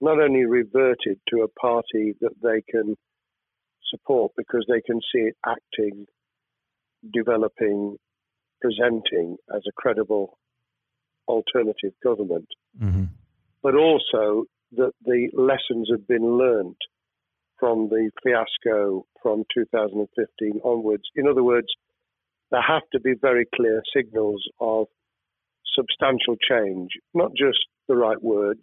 not 0.00 0.20
only 0.20 0.44
reverted 0.44 1.18
to 1.28 1.42
a 1.42 1.60
party 1.60 2.14
that 2.20 2.34
they 2.42 2.62
can 2.70 2.94
support 3.90 4.32
because 4.36 4.64
they 4.68 4.80
can 4.80 5.00
see 5.12 5.20
it 5.20 5.36
acting, 5.46 6.06
developing, 7.12 7.96
presenting 8.60 9.36
as 9.54 9.62
a 9.68 9.72
credible 9.76 10.38
alternative 11.26 11.92
government, 12.02 12.48
mm-hmm. 12.80 13.04
but 13.62 13.74
also 13.74 14.44
that 14.72 14.92
the 15.04 15.28
lessons 15.34 15.88
have 15.90 16.06
been 16.06 16.38
learned 16.38 16.76
from 17.58 17.88
the 17.88 18.10
fiasco 18.22 19.04
from 19.22 19.44
2015 19.52 20.60
onwards. 20.64 21.02
In 21.16 21.26
other 21.26 21.42
words, 21.42 21.66
there 22.50 22.62
have 22.62 22.82
to 22.92 23.00
be 23.00 23.14
very 23.20 23.46
clear 23.54 23.82
signals 23.94 24.42
of 24.60 24.86
substantial 25.74 26.36
change, 26.48 26.90
not 27.14 27.30
just 27.36 27.58
the 27.88 27.96
right 27.96 28.22
words, 28.22 28.62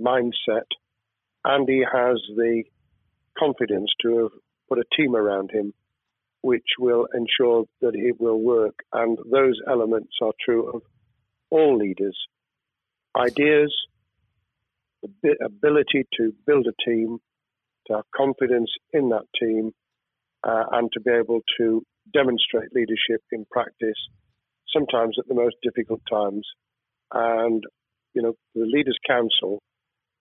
mindset, 0.00 0.68
and 1.44 1.68
he 1.68 1.80
has 1.80 2.20
the 2.36 2.64
confidence 3.38 3.90
to 4.02 4.18
have 4.18 4.32
put 4.68 4.78
a 4.78 4.84
team 4.96 5.14
around 5.14 5.50
him 5.52 5.72
which 6.42 6.66
will 6.78 7.08
ensure 7.12 7.64
that 7.80 7.94
it 7.94 8.20
will 8.20 8.40
work. 8.40 8.74
And 8.92 9.18
those 9.30 9.60
elements 9.68 10.12
are 10.22 10.32
true 10.44 10.70
of 10.70 10.82
all 11.50 11.76
leaders 11.76 12.16
ideas, 13.16 13.74
the 15.22 15.36
ability 15.44 16.06
to 16.18 16.32
build 16.46 16.66
a 16.66 16.84
team, 16.88 17.18
to 17.86 17.94
have 17.94 18.04
confidence 18.14 18.70
in 18.92 19.08
that 19.10 19.24
team, 19.40 19.72
uh, 20.44 20.64
and 20.72 20.90
to 20.92 21.00
be 21.00 21.10
able 21.10 21.40
to 21.58 21.82
demonstrate 22.12 22.74
leadership 22.74 23.22
in 23.32 23.46
practice, 23.50 23.96
sometimes 24.72 25.16
at 25.18 25.26
the 25.28 25.34
most 25.34 25.56
difficult 25.62 26.00
times. 26.10 26.46
And, 27.12 27.62
you 28.14 28.22
know, 28.22 28.34
the 28.54 28.66
Leaders' 28.66 28.98
Council, 29.06 29.62